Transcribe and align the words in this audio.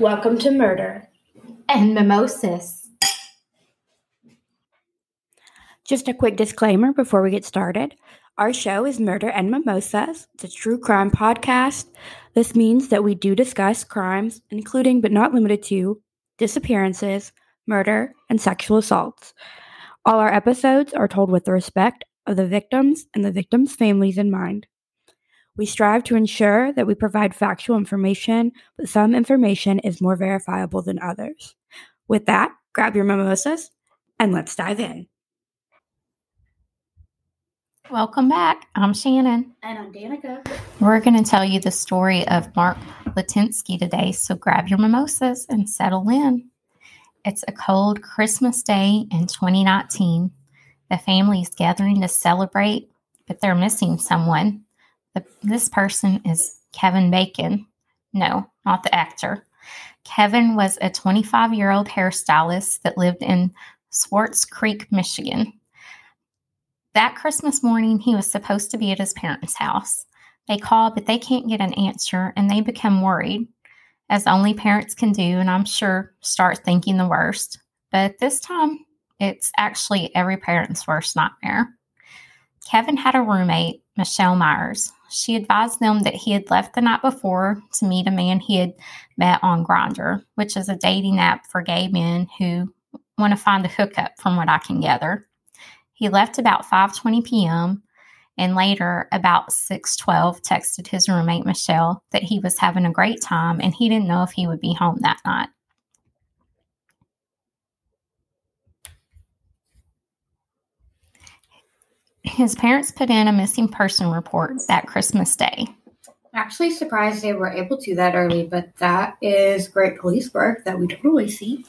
Welcome 0.00 0.38
to 0.38 0.50
Murder 0.50 1.06
and 1.68 1.92
Mimosas. 1.92 2.88
Just 5.84 6.08
a 6.08 6.14
quick 6.14 6.36
disclaimer 6.38 6.94
before 6.94 7.20
we 7.20 7.30
get 7.30 7.44
started. 7.44 7.96
Our 8.38 8.54
show 8.54 8.86
is 8.86 8.98
Murder 8.98 9.28
and 9.28 9.50
Mimosas. 9.50 10.26
It's 10.32 10.44
a 10.44 10.48
true 10.48 10.78
crime 10.78 11.10
podcast. 11.10 11.88
This 12.32 12.54
means 12.54 12.88
that 12.88 13.04
we 13.04 13.14
do 13.14 13.34
discuss 13.34 13.84
crimes, 13.84 14.40
including 14.48 15.02
but 15.02 15.12
not 15.12 15.34
limited 15.34 15.62
to 15.64 16.00
disappearances, 16.38 17.32
murder, 17.66 18.14
and 18.30 18.40
sexual 18.40 18.78
assaults. 18.78 19.34
All 20.06 20.18
our 20.18 20.32
episodes 20.32 20.94
are 20.94 21.08
told 21.08 21.30
with 21.30 21.44
the 21.44 21.52
respect 21.52 22.04
of 22.26 22.36
the 22.36 22.46
victims 22.46 23.04
and 23.12 23.22
the 23.22 23.30
victims' 23.30 23.76
families 23.76 24.16
in 24.16 24.30
mind. 24.30 24.66
We 25.60 25.66
strive 25.66 26.04
to 26.04 26.16
ensure 26.16 26.72
that 26.72 26.86
we 26.86 26.94
provide 26.94 27.34
factual 27.34 27.76
information, 27.76 28.52
but 28.78 28.88
some 28.88 29.14
information 29.14 29.78
is 29.80 30.00
more 30.00 30.16
verifiable 30.16 30.80
than 30.80 30.98
others. 31.02 31.54
With 32.08 32.24
that, 32.24 32.52
grab 32.72 32.96
your 32.96 33.04
mimosas 33.04 33.70
and 34.18 34.32
let's 34.32 34.56
dive 34.56 34.80
in. 34.80 35.06
Welcome 37.90 38.30
back. 38.30 38.68
I'm 38.74 38.94
Shannon. 38.94 39.52
And 39.62 39.78
I'm 39.78 39.92
Danica. 39.92 40.50
We're 40.80 40.98
going 40.98 41.22
to 41.22 41.30
tell 41.30 41.44
you 41.44 41.60
the 41.60 41.70
story 41.70 42.26
of 42.28 42.56
Mark 42.56 42.78
Latunski 43.08 43.78
today, 43.78 44.12
so 44.12 44.36
grab 44.36 44.68
your 44.68 44.78
mimosas 44.78 45.44
and 45.50 45.68
settle 45.68 46.08
in. 46.08 46.48
It's 47.26 47.44
a 47.46 47.52
cold 47.52 48.00
Christmas 48.00 48.62
day 48.62 49.04
in 49.10 49.26
2019. 49.26 50.30
The 50.90 50.96
family 50.96 51.42
is 51.42 51.50
gathering 51.50 52.00
to 52.00 52.08
celebrate, 52.08 52.90
but 53.28 53.42
they're 53.42 53.54
missing 53.54 53.98
someone. 53.98 54.64
The, 55.14 55.24
this 55.42 55.68
person 55.68 56.22
is 56.24 56.58
Kevin 56.72 57.10
Bacon. 57.10 57.66
No, 58.12 58.48
not 58.64 58.82
the 58.82 58.94
actor. 58.94 59.44
Kevin 60.04 60.56
was 60.56 60.78
a 60.80 60.90
25 60.90 61.54
year 61.54 61.70
old 61.70 61.88
hairstylist 61.88 62.82
that 62.82 62.98
lived 62.98 63.22
in 63.22 63.52
Swartz 63.90 64.44
Creek, 64.44 64.90
Michigan. 64.90 65.52
That 66.94 67.14
Christmas 67.14 67.62
morning, 67.62 67.98
he 67.98 68.14
was 68.14 68.30
supposed 68.30 68.70
to 68.70 68.78
be 68.78 68.90
at 68.90 68.98
his 68.98 69.12
parents' 69.12 69.54
house. 69.54 70.04
They 70.48 70.58
call, 70.58 70.90
but 70.90 71.06
they 71.06 71.18
can't 71.18 71.48
get 71.48 71.60
an 71.60 71.74
answer 71.74 72.32
and 72.36 72.50
they 72.50 72.60
become 72.60 73.02
worried, 73.02 73.46
as 74.08 74.26
only 74.26 74.54
parents 74.54 74.94
can 74.94 75.12
do, 75.12 75.22
and 75.22 75.48
I'm 75.48 75.64
sure 75.64 76.12
start 76.20 76.58
thinking 76.64 76.96
the 76.96 77.06
worst. 77.06 77.60
But 77.92 78.18
this 78.18 78.40
time, 78.40 78.80
it's 79.20 79.52
actually 79.56 80.14
every 80.14 80.38
parent's 80.38 80.86
worst 80.86 81.14
nightmare. 81.14 81.68
Kevin 82.68 82.96
had 82.96 83.14
a 83.14 83.22
roommate, 83.22 83.82
Michelle 83.96 84.36
Myers. 84.36 84.92
She 85.10 85.34
advised 85.34 85.80
them 85.80 86.00
that 86.00 86.14
he 86.14 86.32
had 86.32 86.50
left 86.50 86.74
the 86.74 86.80
night 86.80 87.02
before 87.02 87.60
to 87.74 87.84
meet 87.84 88.06
a 88.06 88.12
man 88.12 88.38
he 88.38 88.56
had 88.56 88.74
met 89.16 89.40
on 89.42 89.64
Grindr, 89.64 90.22
which 90.36 90.56
is 90.56 90.68
a 90.68 90.76
dating 90.76 91.18
app 91.18 91.46
for 91.46 91.62
gay 91.62 91.88
men 91.88 92.28
who 92.38 92.72
want 93.18 93.32
to 93.32 93.36
find 93.36 93.64
a 93.64 93.68
hookup 93.68 94.12
from 94.18 94.36
what 94.36 94.48
I 94.48 94.58
can 94.58 94.80
gather. 94.80 95.26
He 95.92 96.08
left 96.08 96.38
about 96.38 96.64
5:20 96.64 97.24
p.m. 97.24 97.82
and 98.38 98.54
later 98.54 99.08
about 99.12 99.50
6:12 99.50 100.40
texted 100.42 100.86
his 100.86 101.08
roommate 101.08 101.44
Michelle 101.44 102.02
that 102.12 102.22
he 102.22 102.38
was 102.38 102.58
having 102.58 102.86
a 102.86 102.92
great 102.92 103.20
time 103.20 103.60
and 103.60 103.74
he 103.74 103.88
didn't 103.88 104.08
know 104.08 104.22
if 104.22 104.30
he 104.30 104.46
would 104.46 104.60
be 104.60 104.74
home 104.74 104.98
that 105.00 105.20
night. 105.26 105.48
His 112.22 112.54
parents 112.54 112.90
put 112.90 113.10
in 113.10 113.28
a 113.28 113.32
missing 113.32 113.68
person 113.68 114.10
report 114.10 114.52
that 114.68 114.86
Christmas 114.86 115.34
Day. 115.36 115.66
Actually, 116.32 116.70
surprised 116.70 117.22
they 117.22 117.32
were 117.32 117.50
able 117.50 117.76
to 117.78 117.94
that 117.96 118.14
early, 118.14 118.44
but 118.44 118.74
that 118.76 119.16
is 119.20 119.68
great 119.68 119.98
police 119.98 120.32
work 120.32 120.64
that 120.64 120.78
we 120.78 120.86
don't 120.86 121.04
always 121.04 121.38
see. 121.38 121.64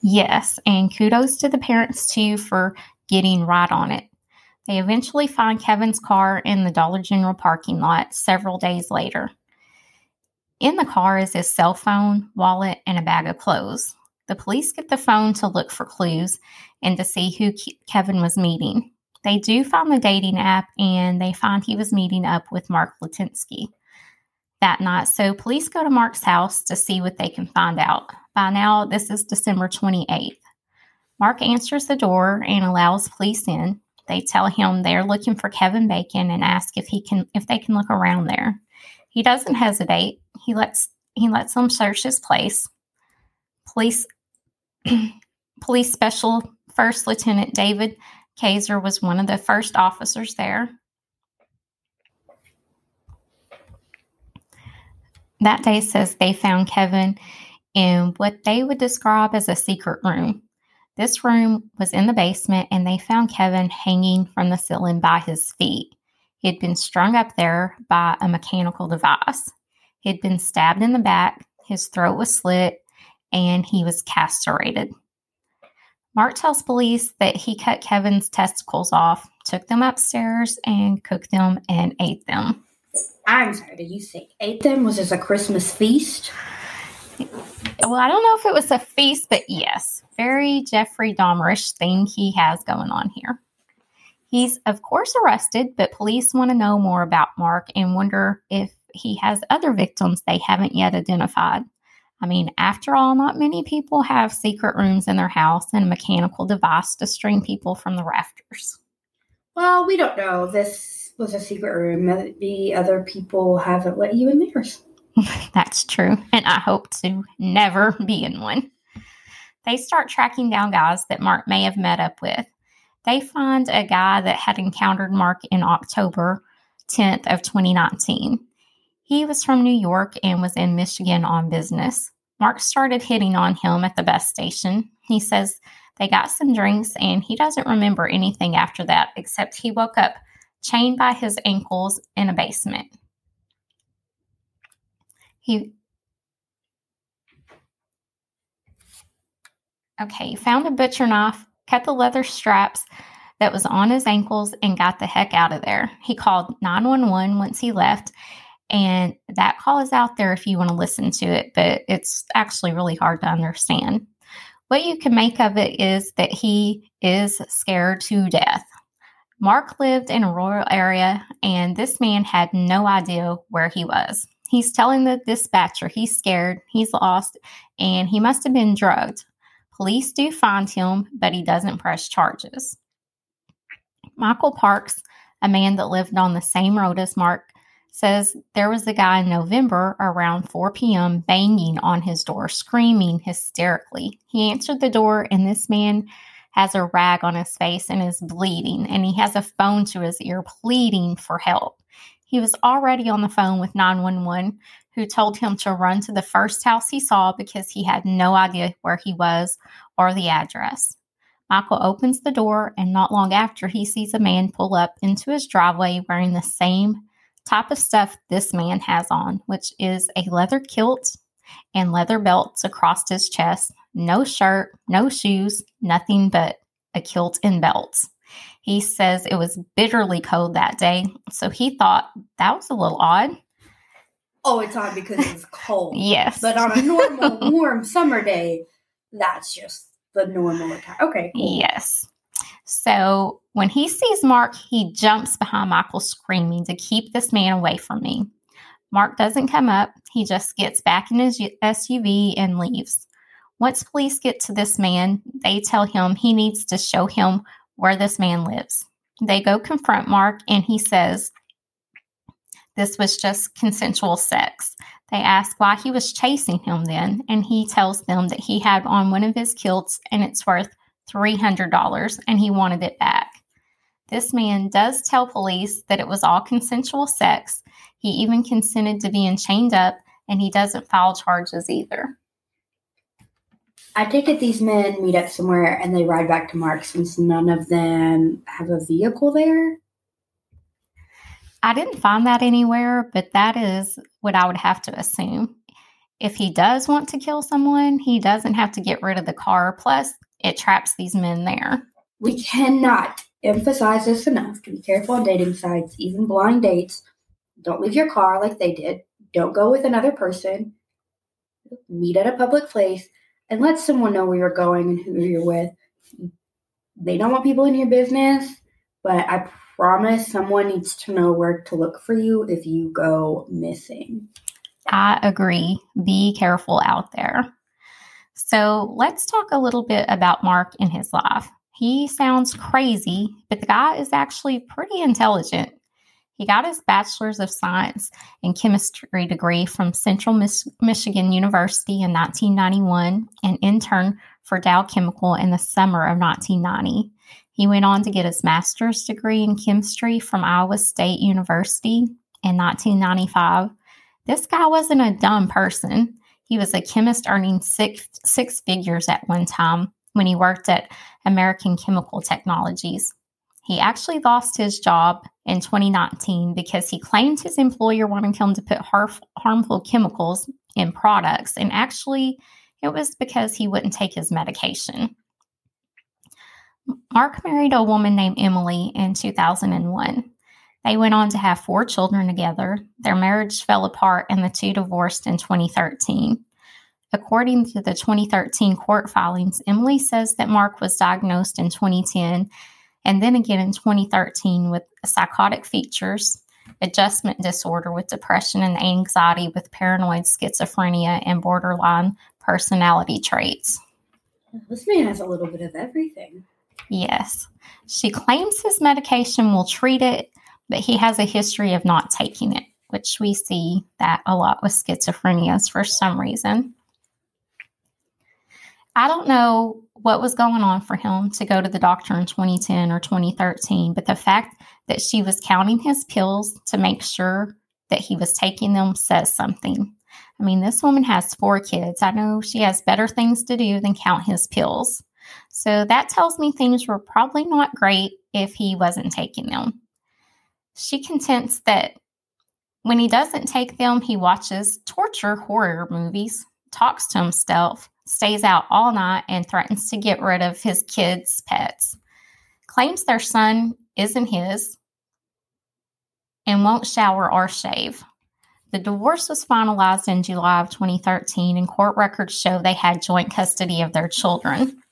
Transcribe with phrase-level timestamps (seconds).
[0.00, 2.76] Yes, and kudos to the parents too for
[3.08, 4.04] getting right on it.
[4.66, 9.30] They eventually find Kevin's car in the Dollar General parking lot several days later.
[10.60, 13.94] In the car is his cell phone, wallet, and a bag of clothes.
[14.28, 16.38] The police get the phone to look for clues
[16.82, 17.52] and to see who
[17.86, 18.90] Kevin was meeting.
[19.24, 22.94] They do find the dating app and they find he was meeting up with Mark
[23.02, 23.68] Latunski
[24.60, 25.08] that night.
[25.08, 28.10] So police go to Mark's house to see what they can find out.
[28.34, 30.36] By now, this is December 28th.
[31.18, 33.80] Mark answers the door and allows police in.
[34.08, 37.58] They tell him they're looking for Kevin Bacon and ask if he can if they
[37.58, 38.60] can look around there.
[39.08, 40.20] He doesn't hesitate.
[40.44, 42.68] He lets he lets them search his place.
[43.72, 44.06] Police
[45.62, 46.42] police special
[46.74, 47.96] first lieutenant David
[48.40, 50.70] Kaiser was one of the first officers there.
[55.40, 57.18] That day says they found Kevin
[57.74, 60.42] in what they would describe as a secret room.
[60.96, 65.18] This room was in the basement, and they found Kevin hanging from the ceiling by
[65.18, 65.88] his feet.
[66.38, 69.50] He had been strung up there by a mechanical device.
[70.00, 72.78] He had been stabbed in the back, his throat was slit,
[73.32, 74.92] and he was castrated.
[76.14, 81.58] Mark tells police that he cut Kevin's testicles off, took them upstairs, and cooked them
[81.68, 82.64] and ate them.
[83.26, 84.84] I'm sorry, did you say ate them?
[84.84, 86.30] Was this a Christmas feast?
[87.18, 92.06] Well, I don't know if it was a feast, but yes, very Jeffrey Dahmerish thing
[92.06, 93.40] he has going on here.
[94.28, 98.72] He's, of course, arrested, but police want to know more about Mark and wonder if
[98.92, 101.62] he has other victims they haven't yet identified.
[102.24, 105.86] I mean, after all, not many people have secret rooms in their house and a
[105.86, 108.78] mechanical device to string people from the rafters.
[109.54, 110.46] Well, we don't know.
[110.46, 112.06] This was a secret room.
[112.06, 114.82] Maybe other people haven't let you in theirs.
[115.52, 116.16] That's true.
[116.32, 118.70] And I hope to never be in one.
[119.66, 122.46] They start tracking down guys that Mark may have met up with.
[123.04, 126.42] They find a guy that had encountered Mark in October
[126.90, 128.38] 10th of 2019.
[129.02, 132.10] He was from New York and was in Michigan on business.
[132.40, 134.90] Mark started hitting on him at the bus station.
[135.02, 135.60] He says
[135.98, 140.14] they got some drinks and he doesn't remember anything after that except he woke up
[140.62, 142.88] chained by his ankles in a basement.
[145.40, 145.72] He
[150.00, 152.84] Okay, he found a butcher knife, cut the leather straps
[153.38, 155.90] that was on his ankles, and got the heck out of there.
[156.02, 158.10] He called 911 once he left
[158.70, 162.24] and that call is out there if you want to listen to it, but it's
[162.34, 164.06] actually really hard to understand.
[164.68, 168.64] What you can make of it is that he is scared to death.
[169.40, 174.26] Mark lived in a rural area, and this man had no idea where he was.
[174.48, 177.38] He's telling the dispatcher he's scared, he's lost,
[177.78, 179.24] and he must have been drugged.
[179.76, 182.76] Police do find him, but he doesn't press charges.
[184.16, 185.02] Michael Parks,
[185.42, 187.50] a man that lived on the same road as Mark,
[187.94, 191.20] says there was a guy in November around 4 p.m.
[191.20, 194.18] banging on his door, screaming hysterically.
[194.26, 196.08] He answered the door, and this man
[196.50, 200.00] has a rag on his face and is bleeding, and he has a phone to
[200.00, 201.80] his ear pleading for help.
[202.24, 204.58] He was already on the phone with 911,
[204.96, 208.34] who told him to run to the first house he saw because he had no
[208.34, 209.56] idea where he was
[209.96, 210.96] or the address.
[211.48, 215.30] Michael opens the door, and not long after, he sees a man pull up into
[215.30, 217.04] his driveway wearing the same
[217.46, 221.16] type of stuff this man has on, which is a leather kilt
[221.74, 226.56] and leather belts across his chest, no shirt, no shoes, nothing but
[226.94, 228.08] a kilt and belts.
[228.62, 232.98] He says it was bitterly cold that day, so he thought that was a little
[232.98, 233.30] odd.
[234.44, 235.94] Oh, it's odd because it's cold.
[235.96, 236.40] yes.
[236.40, 238.66] But on a normal, warm summer day,
[239.12, 240.96] that's just the normal attire.
[241.00, 241.32] Okay.
[241.34, 241.58] Cool.
[241.58, 242.08] Yes.
[242.64, 247.76] So when he sees Mark, he jumps behind Michael, screaming to keep this man away
[247.76, 248.26] from me.
[248.90, 249.90] Mark doesn't come up.
[250.12, 253.06] He just gets back in his SUV and leaves.
[253.58, 257.42] Once police get to this man, they tell him he needs to show him
[257.76, 258.84] where this man lives.
[259.22, 261.30] They go confront Mark, and he says
[262.76, 264.74] this was just consensual sex.
[265.10, 268.84] They ask why he was chasing him then, and he tells them that he had
[268.86, 270.68] on one of his kilts and it's worth
[271.12, 273.30] $300 and he wanted it back.
[274.08, 277.62] This man does tell police that it was all consensual sex.
[277.98, 279.96] He even consented to being chained up
[280.28, 282.18] and he doesn't file charges either.
[283.96, 287.18] I take it these men meet up somewhere and they ride back to Mark since
[287.18, 289.78] none of them have a vehicle there.
[291.62, 295.56] I didn't find that anywhere, but that is what I would have to assume.
[296.20, 299.32] If he does want to kill someone, he doesn't have to get rid of the
[299.32, 299.72] car.
[299.78, 300.12] Plus,
[300.44, 301.82] it traps these men there.
[302.20, 307.02] We cannot emphasize this enough to be careful on dating sites, even blind dates.
[307.62, 309.00] Don't leave your car like they did.
[309.32, 310.74] Don't go with another person.
[311.88, 313.08] Meet at a public place
[313.50, 315.70] and let someone know where you're going and who you're with.
[316.96, 318.48] They don't want people in your business,
[319.02, 323.46] but I promise someone needs to know where to look for you if you go
[323.50, 324.28] missing.
[324.88, 325.78] I agree.
[326.04, 327.52] Be careful out there.
[328.34, 331.48] So let's talk a little bit about Mark in his life.
[331.76, 335.72] He sounds crazy, but the guy is actually pretty intelligent.
[336.36, 338.10] He got his bachelor's of science
[338.42, 345.34] in chemistry degree from Central Mich- Michigan University in 1991 and interned for Dow Chemical
[345.34, 347.12] in the summer of 1990.
[347.52, 352.08] He went on to get his master's degree in chemistry from Iowa State University
[352.42, 353.70] in 1995.
[354.26, 356.18] This guy wasn't a dumb person.
[356.44, 360.90] He was a chemist earning six, six figures at one time when he worked at
[361.24, 363.12] American Chemical Technologies.
[363.64, 368.62] He actually lost his job in 2019 because he claimed his employer wanted him to
[368.62, 372.38] put harmful chemicals in products, and actually,
[372.82, 375.16] it was because he wouldn't take his medication.
[377.12, 380.30] Mark married a woman named Emily in 2001.
[380.84, 382.78] They went on to have four children together.
[382.98, 386.44] Their marriage fell apart and the two divorced in 2013.
[387.12, 392.50] According to the 2013 court filings, Emily says that Mark was diagnosed in 2010
[393.04, 396.42] and then again in 2013 with psychotic features,
[396.82, 403.78] adjustment disorder with depression and anxiety with paranoid schizophrenia and borderline personality traits.
[404.68, 406.44] This man has a little bit of everything.
[406.90, 407.46] Yes.
[407.86, 410.30] She claims his medication will treat it,
[410.68, 414.62] but he has a history of not taking it, which we see that a lot
[414.62, 416.74] with schizophrenia for some reason.
[418.96, 422.26] I don't know what was going on for him to go to the doctor in
[422.26, 427.56] 2010 or 2013, but the fact that she was counting his pills to make sure
[427.90, 429.94] that he was taking them says something.
[430.40, 432.02] I mean, this woman has four kids.
[432.02, 435.02] I know she has better things to do than count his pills.
[435.50, 439.80] So that tells me things were probably not great if he wasn't taking them.
[440.74, 441.92] She contends that
[442.82, 448.64] when he doesn't take them, he watches torture horror movies, talks to himself, stays out
[448.70, 451.96] all night, and threatens to get rid of his kids' pets.
[452.66, 454.76] Claims their son isn't his
[456.46, 458.04] and won't shower or shave.
[458.72, 463.32] The divorce was finalized in July of 2013, and court records show they had joint
[463.32, 464.82] custody of their children.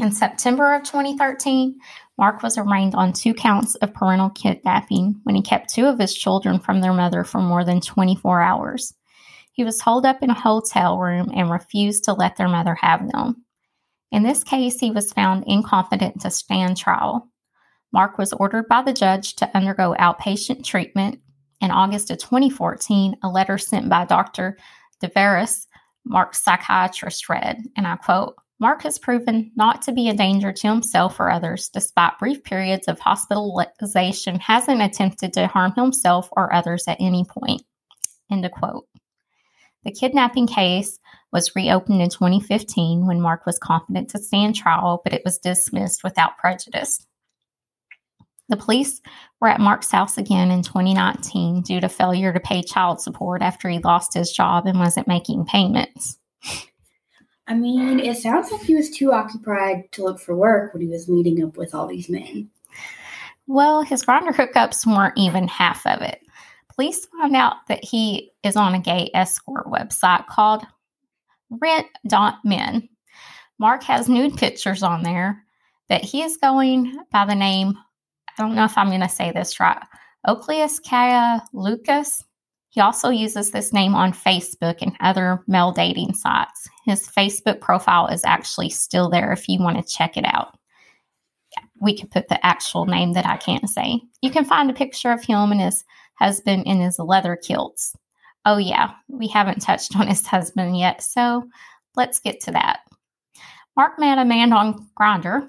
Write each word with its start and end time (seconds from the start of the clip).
In 0.00 0.12
September 0.12 0.74
of 0.74 0.84
2013, 0.84 1.80
Mark 2.16 2.42
was 2.42 2.56
arraigned 2.56 2.94
on 2.94 3.12
two 3.12 3.34
counts 3.34 3.74
of 3.76 3.94
parental 3.94 4.30
kidnapping 4.30 5.20
when 5.24 5.34
he 5.34 5.42
kept 5.42 5.70
two 5.72 5.86
of 5.86 5.98
his 5.98 6.14
children 6.14 6.60
from 6.60 6.80
their 6.80 6.92
mother 6.92 7.24
for 7.24 7.40
more 7.40 7.64
than 7.64 7.80
24 7.80 8.40
hours. 8.40 8.94
He 9.52 9.64
was 9.64 9.80
holed 9.80 10.06
up 10.06 10.22
in 10.22 10.30
a 10.30 10.38
hotel 10.38 10.98
room 10.98 11.32
and 11.34 11.50
refused 11.50 12.04
to 12.04 12.12
let 12.12 12.36
their 12.36 12.48
mother 12.48 12.76
have 12.76 13.10
them. 13.10 13.44
In 14.12 14.22
this 14.22 14.44
case, 14.44 14.78
he 14.78 14.92
was 14.92 15.12
found 15.12 15.44
incompetent 15.46 16.20
to 16.20 16.30
stand 16.30 16.76
trial. 16.76 17.28
Mark 17.92 18.18
was 18.18 18.32
ordered 18.32 18.68
by 18.68 18.82
the 18.82 18.92
judge 18.92 19.34
to 19.36 19.56
undergo 19.56 19.96
outpatient 19.98 20.64
treatment. 20.64 21.20
In 21.60 21.72
August 21.72 22.10
of 22.10 22.18
2014, 22.18 23.16
a 23.22 23.28
letter 23.28 23.58
sent 23.58 23.88
by 23.88 24.04
Dr. 24.04 24.58
DeVeris, 25.02 25.66
Mark's 26.04 26.42
psychiatrist, 26.42 27.28
read, 27.28 27.64
and 27.76 27.86
I 27.86 27.96
quote, 27.96 28.36
Mark 28.60 28.82
has 28.82 28.98
proven 28.98 29.52
not 29.54 29.82
to 29.82 29.92
be 29.92 30.08
a 30.08 30.14
danger 30.14 30.52
to 30.52 30.68
himself 30.68 31.20
or 31.20 31.30
others, 31.30 31.68
despite 31.68 32.18
brief 32.18 32.42
periods 32.42 32.88
of 32.88 32.98
hospitalization, 32.98 34.40
hasn't 34.40 34.82
attempted 34.82 35.32
to 35.32 35.46
harm 35.46 35.72
himself 35.76 36.28
or 36.32 36.52
others 36.52 36.84
at 36.88 36.96
any 37.00 37.24
point. 37.24 37.62
End 38.30 38.44
of 38.44 38.50
quote. 38.50 38.86
The 39.84 39.92
kidnapping 39.92 40.48
case 40.48 40.98
was 41.32 41.54
reopened 41.54 42.02
in 42.02 42.10
2015 42.10 43.06
when 43.06 43.20
Mark 43.20 43.46
was 43.46 43.60
confident 43.60 44.10
to 44.10 44.18
stand 44.18 44.56
trial, 44.56 45.00
but 45.04 45.12
it 45.12 45.22
was 45.24 45.38
dismissed 45.38 46.02
without 46.02 46.36
prejudice. 46.36 47.06
The 48.48 48.56
police 48.56 49.00
were 49.40 49.48
at 49.48 49.60
Mark's 49.60 49.90
house 49.90 50.18
again 50.18 50.50
in 50.50 50.62
2019 50.62 51.62
due 51.62 51.80
to 51.80 51.88
failure 51.88 52.32
to 52.32 52.40
pay 52.40 52.62
child 52.62 53.00
support 53.00 53.40
after 53.40 53.68
he 53.68 53.78
lost 53.78 54.14
his 54.14 54.32
job 54.32 54.66
and 54.66 54.80
wasn't 54.80 55.06
making 55.06 55.44
payments. 55.44 56.18
I 57.48 57.54
mean, 57.54 57.98
it 57.98 58.18
sounds 58.18 58.52
like 58.52 58.60
he 58.60 58.74
was 58.74 58.90
too 58.90 59.12
occupied 59.12 59.90
to 59.92 60.04
look 60.04 60.20
for 60.20 60.36
work 60.36 60.74
when 60.74 60.82
he 60.82 60.88
was 60.88 61.08
meeting 61.08 61.42
up 61.42 61.56
with 61.56 61.74
all 61.74 61.86
these 61.86 62.10
men. 62.10 62.50
Well, 63.46 63.82
his 63.82 64.04
Grindr 64.04 64.34
hookups 64.34 64.86
weren't 64.86 65.16
even 65.16 65.48
half 65.48 65.86
of 65.86 66.02
it. 66.02 66.20
Police 66.74 67.06
found 67.06 67.34
out 67.34 67.66
that 67.68 67.82
he 67.82 68.30
is 68.44 68.54
on 68.54 68.74
a 68.74 68.78
gay 68.78 69.10
escort 69.14 69.66
website 69.66 70.26
called 70.26 70.64
Rent.men. 71.50 72.88
Mark 73.58 73.82
has 73.82 74.08
nude 74.08 74.36
pictures 74.36 74.82
on 74.82 75.02
there 75.02 75.42
that 75.88 76.04
he 76.04 76.22
is 76.22 76.36
going 76.36 76.98
by 77.10 77.24
the 77.24 77.34
name, 77.34 77.76
I 78.28 78.42
don't 78.42 78.54
know 78.54 78.64
if 78.64 78.76
I'm 78.76 78.88
going 78.88 79.00
to 79.00 79.08
say 79.08 79.32
this 79.32 79.58
right, 79.58 79.82
Ocleus 80.26 80.80
Kaya 80.86 81.42
Lucas. 81.54 82.22
He 82.78 82.82
also 82.82 83.08
uses 83.08 83.50
this 83.50 83.72
name 83.72 83.96
on 83.96 84.12
Facebook 84.12 84.76
and 84.82 84.96
other 85.00 85.42
male 85.48 85.72
dating 85.72 86.14
sites. 86.14 86.68
His 86.84 87.08
Facebook 87.08 87.60
profile 87.60 88.06
is 88.06 88.24
actually 88.24 88.70
still 88.70 89.10
there 89.10 89.32
if 89.32 89.48
you 89.48 89.58
want 89.58 89.84
to 89.84 89.92
check 89.92 90.16
it 90.16 90.24
out. 90.24 90.56
We 91.80 91.98
can 91.98 92.06
put 92.06 92.28
the 92.28 92.46
actual 92.46 92.86
name 92.86 93.14
that 93.14 93.26
I 93.26 93.36
can't 93.36 93.68
say. 93.68 94.00
You 94.22 94.30
can 94.30 94.44
find 94.44 94.70
a 94.70 94.74
picture 94.74 95.10
of 95.10 95.24
him 95.24 95.50
and 95.50 95.60
his 95.60 95.82
husband 96.20 96.68
in 96.68 96.80
his 96.80 97.00
leather 97.00 97.34
kilts. 97.34 97.96
Oh, 98.44 98.58
yeah, 98.58 98.92
we 99.08 99.26
haven't 99.26 99.58
touched 99.60 99.96
on 99.96 100.06
his 100.06 100.24
husband 100.24 100.78
yet, 100.78 101.02
so 101.02 101.48
let's 101.96 102.20
get 102.20 102.38
to 102.42 102.52
that. 102.52 102.82
Mark 103.76 103.98
met 103.98 104.18
a 104.18 104.24
man 104.24 104.52
on 104.52 104.86
Grindr. 104.96 105.48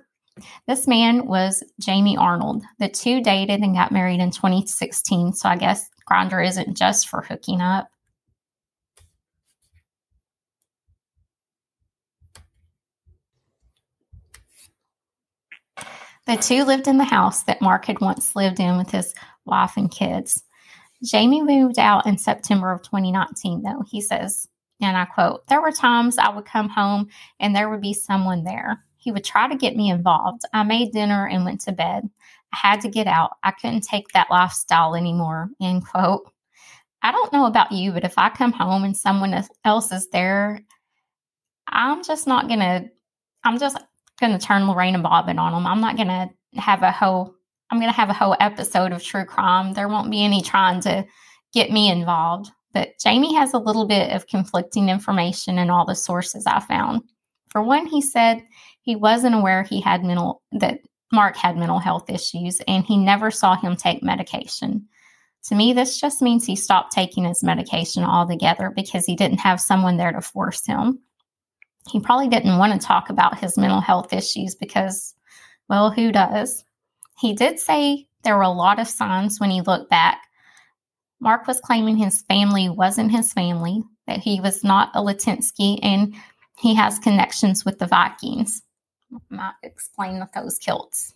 This 0.68 0.88
man 0.88 1.26
was 1.26 1.64
Jamie 1.80 2.18
Arnold. 2.18 2.64
The 2.80 2.90
two 2.90 3.22
dated 3.22 3.62
and 3.62 3.76
got 3.76 3.92
married 3.92 4.20
in 4.20 4.32
2016, 4.32 5.34
so 5.34 5.50
I 5.50 5.56
guess 5.56 5.90
Grindr 6.10 6.46
isn't 6.46 6.78
just 6.78 7.08
for 7.08 7.22
hooking 7.22 7.62
up. 7.62 7.90
The 16.26 16.38
two 16.38 16.64
lived 16.64 16.88
in 16.88 16.98
the 16.98 17.06
house 17.06 17.44
that 17.44 17.62
Mark 17.62 17.86
had 17.86 18.02
once 18.02 18.36
lived 18.36 18.60
in 18.60 18.78
with 18.78 18.92
his 18.92 19.16
wife 19.46 19.78
and 19.78 19.90
kids. 19.90 20.44
Jamie 21.04 21.42
moved 21.42 21.80
out 21.80 22.06
in 22.06 22.18
September 22.18 22.72
of 22.72 22.84
2019, 22.84 23.64
though. 23.64 23.84
He 23.90 24.00
says, 24.00 24.48
and 24.82 24.96
I 24.96 25.06
quote, 25.06 25.48
There 25.48 25.62
were 25.62 25.72
times 25.72 26.18
I 26.18 26.30
would 26.30 26.46
come 26.46 26.70
home 26.70 27.10
and 27.40 27.56
there 27.56 27.70
would 27.70 27.82
be 27.82 27.94
someone 27.94 28.44
there. 28.44 28.86
He 29.00 29.12
would 29.12 29.24
try 29.24 29.48
to 29.48 29.56
get 29.56 29.76
me 29.76 29.90
involved. 29.90 30.44
I 30.54 30.64
made 30.64 30.92
dinner 30.92 31.28
and 31.28 31.46
went 31.46 31.62
to 31.62 31.72
bed. 31.72 32.10
I 32.54 32.58
had 32.58 32.82
to 32.82 32.90
get 32.90 33.08
out. 33.08 33.32
I 33.44 33.52
couldn't 33.52 33.82
take 33.82 34.10
that 34.10 34.30
lifestyle 34.30 34.94
anymore. 34.94 35.50
End 35.62 35.86
quote. 35.86 36.30
I 37.02 37.12
don't 37.12 37.32
know 37.32 37.46
about 37.46 37.72
you, 37.72 37.94
but 37.94 38.04
if 38.04 38.18
I 38.18 38.30
come 38.30 38.52
home 38.52 38.84
and 38.84 38.96
someone 38.96 39.44
else 39.64 39.92
is 39.92 40.10
there, 40.10 40.62
I'm 41.68 42.04
just 42.04 42.28
not 42.28 42.50
to, 42.60 42.90
I'm 43.44 43.58
just 43.58 43.78
to 44.34 44.38
turn 44.46 44.68
Lorena 44.68 45.00
Bobbitt 45.00 45.40
on 45.40 45.54
them. 45.54 45.66
I'm 45.66 45.80
not 45.80 45.96
to 46.10 46.30
have 46.60 46.84
a 46.84 46.92
whole, 46.92 47.34
I'm 47.72 47.80
to 47.80 47.96
have 47.96 48.10
a 48.10 48.14
whole 48.14 48.36
episode 48.42 48.92
of 48.92 49.02
true 49.02 49.24
crime. 49.24 49.74
There 49.74 49.88
won't 49.88 50.12
be 50.12 50.24
any 50.24 50.42
trying 50.42 50.82
to 50.82 51.06
get 51.54 51.72
me 51.72 51.90
involved. 51.90 52.52
But 52.74 53.00
Jamie 53.00 53.34
has 53.36 53.54
a 53.54 53.60
little 53.60 53.88
bit 53.88 54.12
of 54.12 54.28
conflicting 54.28 54.90
information 54.90 55.58
in 55.58 55.70
all 55.70 55.86
the 55.86 55.96
sources 55.96 56.46
I 56.46 56.60
found. 56.60 57.02
For 57.50 57.64
one, 57.64 57.88
he 57.88 58.02
said 58.02 58.44
he 58.90 58.96
wasn't 58.96 59.36
aware 59.36 59.62
he 59.62 59.80
had 59.80 60.04
mental, 60.04 60.42
that 60.52 60.80
Mark 61.14 61.38
had 61.38 61.56
mental 61.56 61.78
health 61.78 62.10
issues 62.10 62.60
and 62.68 62.84
he 62.84 62.98
never 62.98 63.30
saw 63.30 63.56
him 63.56 63.76
take 63.76 64.02
medication. 64.02 64.88
To 65.44 65.54
me, 65.54 65.74
this 65.74 66.02
just 66.02 66.24
means 66.24 66.44
he 66.44 66.56
stopped 66.56 66.92
taking 66.92 67.26
his 67.26 67.44
medication 67.44 68.04
altogether 68.04 68.74
because 68.76 69.06
he 69.06 69.16
didn't 69.16 69.42
have 69.42 69.62
someone 69.62 69.98
there 69.98 70.12
to 70.12 70.22
force 70.22 70.66
him. 70.66 71.02
He 71.92 72.00
probably 72.00 72.30
didn't 72.30 72.58
want 72.58 72.82
to 72.82 72.88
talk 72.88 73.12
about 73.12 73.38
his 73.38 73.60
mental 73.60 73.80
health 73.80 74.12
issues 74.12 74.56
because, 74.56 75.14
well, 75.70 75.92
who 75.92 76.12
does? 76.12 76.66
He 77.20 77.34
did 77.34 77.60
say 77.60 78.08
there 78.24 78.38
were 78.38 78.42
a 78.42 78.50
lot 78.50 78.80
of 78.80 78.88
signs 78.88 79.40
when 79.40 79.52
he 79.52 79.62
looked 79.62 79.92
back. 79.92 80.24
Mark 81.20 81.46
was 81.46 81.60
claiming 81.60 81.96
his 81.96 82.24
family 82.24 82.70
wasn't 82.70 83.12
his 83.12 83.34
family, 83.34 83.84
that 84.08 84.18
he 84.18 84.42
was 84.42 84.64
not 84.64 84.90
a 84.96 85.00
Latunski, 85.04 85.78
and 85.84 86.16
he 86.58 86.74
has 86.74 86.98
connections 86.98 87.64
with 87.64 87.78
the 87.78 87.86
Vikings. 87.86 88.64
Might 89.30 89.54
explain 89.64 90.20
with 90.20 90.32
those 90.34 90.58
kilts. 90.58 91.14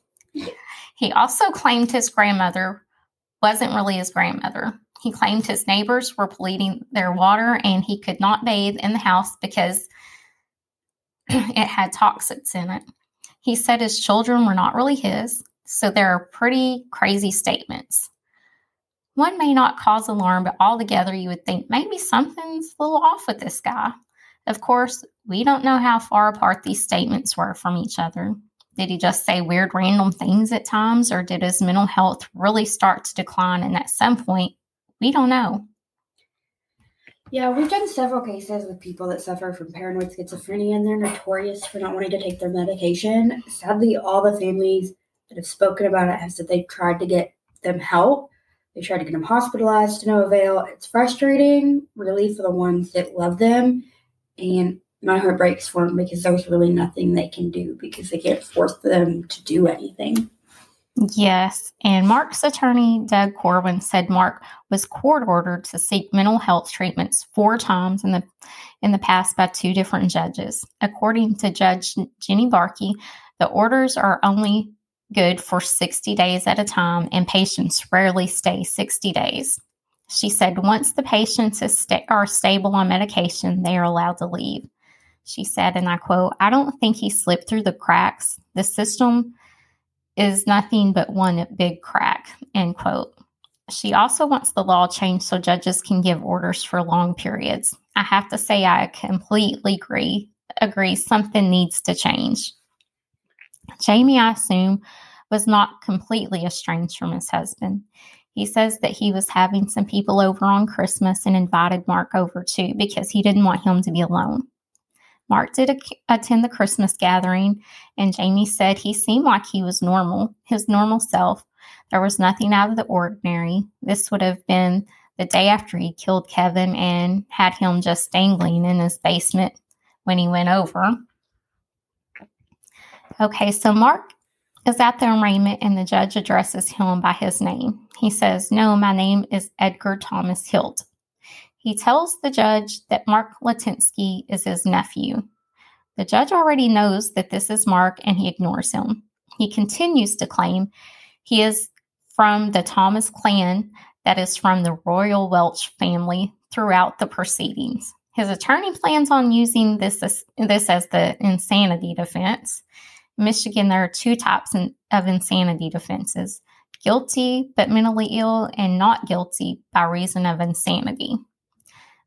He 0.95 1.11
also 1.11 1.51
claimed 1.51 1.91
his 1.91 2.09
grandmother 2.09 2.83
wasn't 3.43 3.75
really 3.75 3.95
his 3.95 4.09
grandmother. 4.09 4.73
He 5.01 5.11
claimed 5.11 5.45
his 5.45 5.67
neighbors 5.67 6.17
were 6.17 6.27
polluting 6.27 6.85
their 6.93 7.11
water 7.11 7.59
and 7.65 7.83
he 7.83 7.99
could 7.99 8.21
not 8.21 8.45
bathe 8.45 8.77
in 8.77 8.93
the 8.93 8.99
house 8.99 9.35
because 9.41 9.89
it 11.27 11.67
had 11.67 11.91
toxins 11.91 12.55
in 12.55 12.69
it. 12.69 12.83
He 13.41 13.57
said 13.57 13.81
his 13.81 13.99
children 13.99 14.45
were 14.45 14.53
not 14.53 14.75
really 14.75 14.95
his, 14.95 15.43
so 15.65 15.91
there 15.91 16.07
are 16.07 16.29
pretty 16.31 16.85
crazy 16.91 17.31
statements. 17.31 18.09
One 19.15 19.37
may 19.37 19.53
not 19.53 19.77
cause 19.77 20.07
alarm, 20.07 20.45
but 20.45 20.55
altogether 20.61 21.13
you 21.13 21.27
would 21.27 21.45
think 21.45 21.69
maybe 21.69 21.97
something's 21.97 22.73
a 22.79 22.83
little 22.83 23.03
off 23.03 23.27
with 23.27 23.39
this 23.39 23.59
guy. 23.59 23.91
Of 24.45 24.61
course, 24.61 25.05
we 25.25 25.43
don't 25.43 25.63
know 25.63 25.77
how 25.77 25.99
far 25.99 26.29
apart 26.29 26.63
these 26.63 26.83
statements 26.83 27.37
were 27.37 27.53
from 27.53 27.77
each 27.77 27.97
other. 27.97 28.35
Did 28.77 28.89
he 28.89 28.97
just 28.97 29.25
say 29.25 29.41
weird 29.41 29.71
random 29.73 30.11
things 30.11 30.51
at 30.51 30.65
times, 30.65 31.11
or 31.11 31.23
did 31.23 31.43
his 31.43 31.61
mental 31.61 31.85
health 31.85 32.27
really 32.33 32.65
start 32.65 33.05
to 33.05 33.15
decline? 33.15 33.63
And 33.63 33.75
at 33.75 33.89
some 33.89 34.17
point, 34.17 34.53
we 34.99 35.11
don't 35.11 35.29
know. 35.29 35.67
Yeah, 37.31 37.49
we've 37.49 37.69
done 37.69 37.87
several 37.87 38.21
cases 38.21 38.65
with 38.65 38.79
people 38.79 39.07
that 39.09 39.21
suffer 39.21 39.53
from 39.53 39.71
paranoid 39.71 40.11
schizophrenia, 40.11 40.75
and 40.75 40.85
they're 40.85 40.97
notorious 40.97 41.65
for 41.65 41.79
not 41.79 41.93
wanting 41.93 42.11
to 42.11 42.21
take 42.21 42.39
their 42.39 42.49
medication. 42.49 43.43
Sadly, 43.47 43.97
all 43.97 44.21
the 44.21 44.39
families 44.39 44.93
that 45.29 45.37
have 45.37 45.47
spoken 45.47 45.87
about 45.87 46.09
it 46.09 46.19
have 46.19 46.31
said 46.31 46.47
they've 46.47 46.67
tried 46.67 46.99
to 46.99 47.05
get 47.05 47.33
them 47.63 47.79
help. 47.79 48.29
They 48.75 48.81
tried 48.81 48.99
to 48.99 49.05
get 49.05 49.13
them 49.13 49.23
hospitalized 49.23 50.01
to 50.01 50.07
no 50.07 50.23
avail. 50.23 50.65
It's 50.69 50.85
frustrating, 50.85 51.87
really, 51.95 52.35
for 52.35 52.43
the 52.43 52.51
ones 52.51 52.91
that 52.91 53.15
love 53.15 53.39
them. 53.39 53.83
And 54.37 54.79
my 55.01 55.17
heart 55.17 55.37
breaks 55.37 55.67
for 55.67 55.85
them 55.85 55.97
because 55.97 56.23
there's 56.23 56.47
really 56.47 56.69
nothing 56.69 57.13
they 57.13 57.27
can 57.27 57.51
do 57.51 57.77
because 57.79 58.09
they 58.09 58.19
can't 58.19 58.43
force 58.43 58.77
them 58.77 59.25
to 59.25 59.43
do 59.43 59.67
anything. 59.67 60.29
Yes, 60.95 61.73
and 61.83 62.07
Mark's 62.07 62.43
attorney, 62.43 63.03
Doug 63.07 63.33
Corwin, 63.33 63.81
said 63.81 64.09
Mark 64.09 64.43
was 64.69 64.85
court 64.85 65.23
ordered 65.27 65.63
to 65.65 65.79
seek 65.79 66.13
mental 66.13 66.37
health 66.37 66.71
treatments 66.71 67.25
four 67.33 67.57
times 67.57 68.03
in 68.03 68.11
the 68.11 68.23
in 68.83 68.91
the 68.91 68.99
past 68.99 69.35
by 69.35 69.47
two 69.47 69.73
different 69.73 70.11
judges. 70.11 70.63
According 70.81 71.35
to 71.37 71.51
Judge 71.51 71.95
Jenny 72.19 72.47
Barkey, 72.47 72.93
the 73.39 73.47
orders 73.47 73.97
are 73.97 74.19
only 74.21 74.71
good 75.13 75.41
for 75.41 75.59
60 75.59 76.13
days 76.15 76.45
at 76.45 76.59
a 76.59 76.63
time, 76.63 77.09
and 77.11 77.27
patients 77.27 77.85
rarely 77.91 78.27
stay 78.27 78.63
60 78.63 79.11
days. 79.13 79.59
She 80.13 80.29
said 80.29 80.59
once 80.59 80.93
the 80.93 81.03
patients 81.03 81.59
sta- 81.59 82.05
are 82.09 82.27
stable 82.27 82.75
on 82.75 82.87
medication, 82.87 83.63
they 83.63 83.77
are 83.77 83.83
allowed 83.83 84.17
to 84.19 84.27
leave. 84.27 84.67
She 85.25 85.43
said, 85.43 85.75
and 85.75 85.87
I 85.87 85.97
quote, 85.97 86.33
I 86.39 86.49
don't 86.49 86.77
think 86.79 86.95
he 86.95 87.09
slipped 87.09 87.47
through 87.47 87.63
the 87.63 87.73
cracks. 87.73 88.39
The 88.55 88.63
system 88.63 89.33
is 90.17 90.45
nothing 90.45 90.93
but 90.93 91.09
one 91.09 91.47
big 91.57 91.81
crack, 91.81 92.27
end 92.53 92.77
quote. 92.77 93.13
She 93.69 93.93
also 93.93 94.27
wants 94.27 94.51
the 94.51 94.63
law 94.63 94.87
changed 94.87 95.23
so 95.25 95.37
judges 95.37 95.81
can 95.81 96.01
give 96.01 96.23
orders 96.23 96.63
for 96.63 96.83
long 96.83 97.15
periods. 97.15 97.75
I 97.95 98.03
have 98.03 98.27
to 98.29 98.37
say 98.37 98.65
I 98.65 98.87
completely 98.87 99.75
agree 99.75 100.29
agree 100.61 100.95
something 100.95 101.49
needs 101.49 101.81
to 101.81 101.95
change. 101.95 102.53
Jamie, 103.81 104.19
I 104.19 104.33
assume, 104.33 104.81
was 105.31 105.47
not 105.47 105.81
completely 105.81 106.45
estranged 106.45 106.97
from 106.97 107.11
his 107.11 107.29
husband. 107.29 107.81
He 108.33 108.45
says 108.45 108.79
that 108.79 108.91
he 108.91 109.11
was 109.11 109.29
having 109.29 109.69
some 109.69 109.85
people 109.85 110.19
over 110.19 110.45
on 110.45 110.67
Christmas 110.67 111.25
and 111.25 111.35
invited 111.35 111.87
Mark 111.87 112.15
over 112.15 112.43
too 112.43 112.73
because 112.75 113.09
he 113.09 113.21
didn't 113.21 113.45
want 113.45 113.63
him 113.63 113.81
to 113.83 113.91
be 113.91 114.01
alone. 114.01 114.47
Mark 115.29 115.53
did 115.53 115.81
attend 116.09 116.43
the 116.43 116.49
Christmas 116.49 116.97
gathering, 116.97 117.63
and 117.97 118.15
Jamie 118.15 118.45
said 118.45 118.77
he 118.77 118.93
seemed 118.93 119.23
like 119.23 119.45
he 119.45 119.63
was 119.63 119.81
normal, 119.81 120.35
his 120.43 120.67
normal 120.67 120.99
self. 120.99 121.43
There 121.91 122.01
was 122.01 122.19
nothing 122.19 122.53
out 122.53 122.69
of 122.69 122.75
the 122.75 122.83
ordinary. 122.83 123.63
This 123.81 124.11
would 124.11 124.21
have 124.21 124.45
been 124.47 124.85
the 125.17 125.25
day 125.25 125.47
after 125.47 125.77
he 125.77 125.93
killed 125.93 126.29
Kevin 126.29 126.75
and 126.75 127.25
had 127.29 127.53
him 127.53 127.81
just 127.81 128.11
dangling 128.11 128.65
in 128.65 128.79
his 128.79 128.97
basement 128.97 129.53
when 130.03 130.17
he 130.17 130.27
went 130.27 130.49
over. 130.49 130.97
Okay, 133.21 133.51
so 133.51 133.73
Mark 133.73 134.12
is 134.65 134.79
at 134.79 134.99
the 134.99 135.07
arraignment 135.07 135.59
and 135.61 135.77
the 135.77 135.83
judge 135.83 136.15
addresses 136.15 136.69
him 136.69 137.01
by 137.01 137.13
his 137.13 137.41
name. 137.41 137.87
He 137.99 138.09
says, 138.09 138.51
No, 138.51 138.75
my 138.75 138.95
name 138.95 139.25
is 139.31 139.49
Edgar 139.59 139.97
Thomas 139.97 140.47
Hilt. 140.47 140.83
He 141.57 141.75
tells 141.77 142.19
the 142.21 142.31
judge 142.31 142.85
that 142.87 143.07
Mark 143.07 143.31
Latunski 143.41 144.23
is 144.29 144.43
his 144.43 144.65
nephew. 144.65 145.23
The 145.97 146.05
judge 146.05 146.31
already 146.31 146.67
knows 146.67 147.13
that 147.13 147.29
this 147.29 147.49
is 147.49 147.67
Mark 147.67 147.99
and 148.03 148.17
he 148.17 148.27
ignores 148.27 148.71
him. 148.71 149.03
He 149.37 149.51
continues 149.51 150.15
to 150.17 150.27
claim 150.27 150.71
he 151.23 151.41
is 151.41 151.69
from 152.15 152.51
the 152.51 152.63
Thomas 152.63 153.09
clan 153.09 153.71
that 154.05 154.19
is 154.19 154.35
from 154.35 154.63
the 154.63 154.77
Royal 154.85 155.29
Welch 155.29 155.69
family 155.79 156.33
throughout 156.51 156.99
the 156.99 157.07
proceedings. 157.07 157.93
His 158.13 158.29
attorney 158.29 158.77
plans 158.77 159.09
on 159.09 159.31
using 159.31 159.77
this 159.77 160.03
as, 160.03 160.23
this 160.37 160.69
as 160.69 160.87
the 160.87 161.17
insanity 161.19 161.95
defense. 161.95 162.61
In 163.17 163.25
Michigan, 163.25 163.69
there 163.69 163.83
are 163.83 163.89
two 163.89 164.15
types 164.15 164.55
of 164.55 165.07
insanity 165.07 165.69
defenses 165.69 166.41
guilty 166.83 167.49
but 167.55 167.69
mentally 167.69 168.07
ill, 168.11 168.49
and 168.57 168.77
not 168.77 169.07
guilty 169.07 169.61
by 169.71 169.83
reason 169.83 170.25
of 170.25 170.41
insanity. 170.41 171.15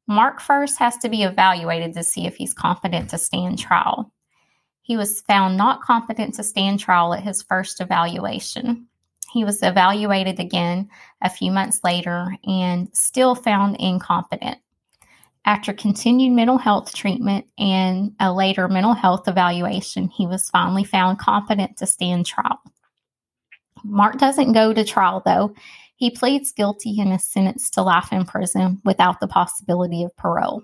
Mark 0.06 0.40
first 0.40 0.78
has 0.78 0.96
to 0.98 1.08
be 1.08 1.22
evaluated 1.22 1.94
to 1.94 2.04
see 2.04 2.26
if 2.26 2.36
he's 2.36 2.54
competent 2.54 3.10
to 3.10 3.18
stand 3.18 3.58
trial. 3.58 4.12
He 4.82 4.96
was 4.96 5.22
found 5.22 5.56
not 5.56 5.82
competent 5.82 6.34
to 6.34 6.44
stand 6.44 6.78
trial 6.78 7.12
at 7.12 7.24
his 7.24 7.42
first 7.42 7.80
evaluation. 7.80 8.86
He 9.32 9.44
was 9.44 9.62
evaluated 9.62 10.38
again 10.38 10.88
a 11.20 11.28
few 11.28 11.50
months 11.50 11.80
later 11.82 12.36
and 12.44 12.88
still 12.94 13.34
found 13.34 13.76
incompetent. 13.80 14.58
After 15.46 15.72
continued 15.72 16.32
mental 16.32 16.58
health 16.58 16.92
treatment 16.92 17.46
and 17.56 18.16
a 18.18 18.32
later 18.32 18.66
mental 18.66 18.94
health 18.94 19.28
evaluation, 19.28 20.08
he 20.08 20.26
was 20.26 20.50
finally 20.50 20.82
found 20.82 21.20
competent 21.20 21.76
to 21.76 21.86
stand 21.86 22.26
trial. 22.26 22.58
Mark 23.84 24.18
doesn't 24.18 24.52
go 24.52 24.74
to 24.74 24.84
trial, 24.84 25.22
though. 25.24 25.54
He 25.94 26.10
pleads 26.10 26.50
guilty 26.50 27.00
and 27.00 27.12
is 27.12 27.22
sentenced 27.22 27.74
to 27.74 27.82
life 27.82 28.12
in 28.12 28.24
prison 28.24 28.80
without 28.84 29.20
the 29.20 29.28
possibility 29.28 30.02
of 30.02 30.16
parole. 30.16 30.62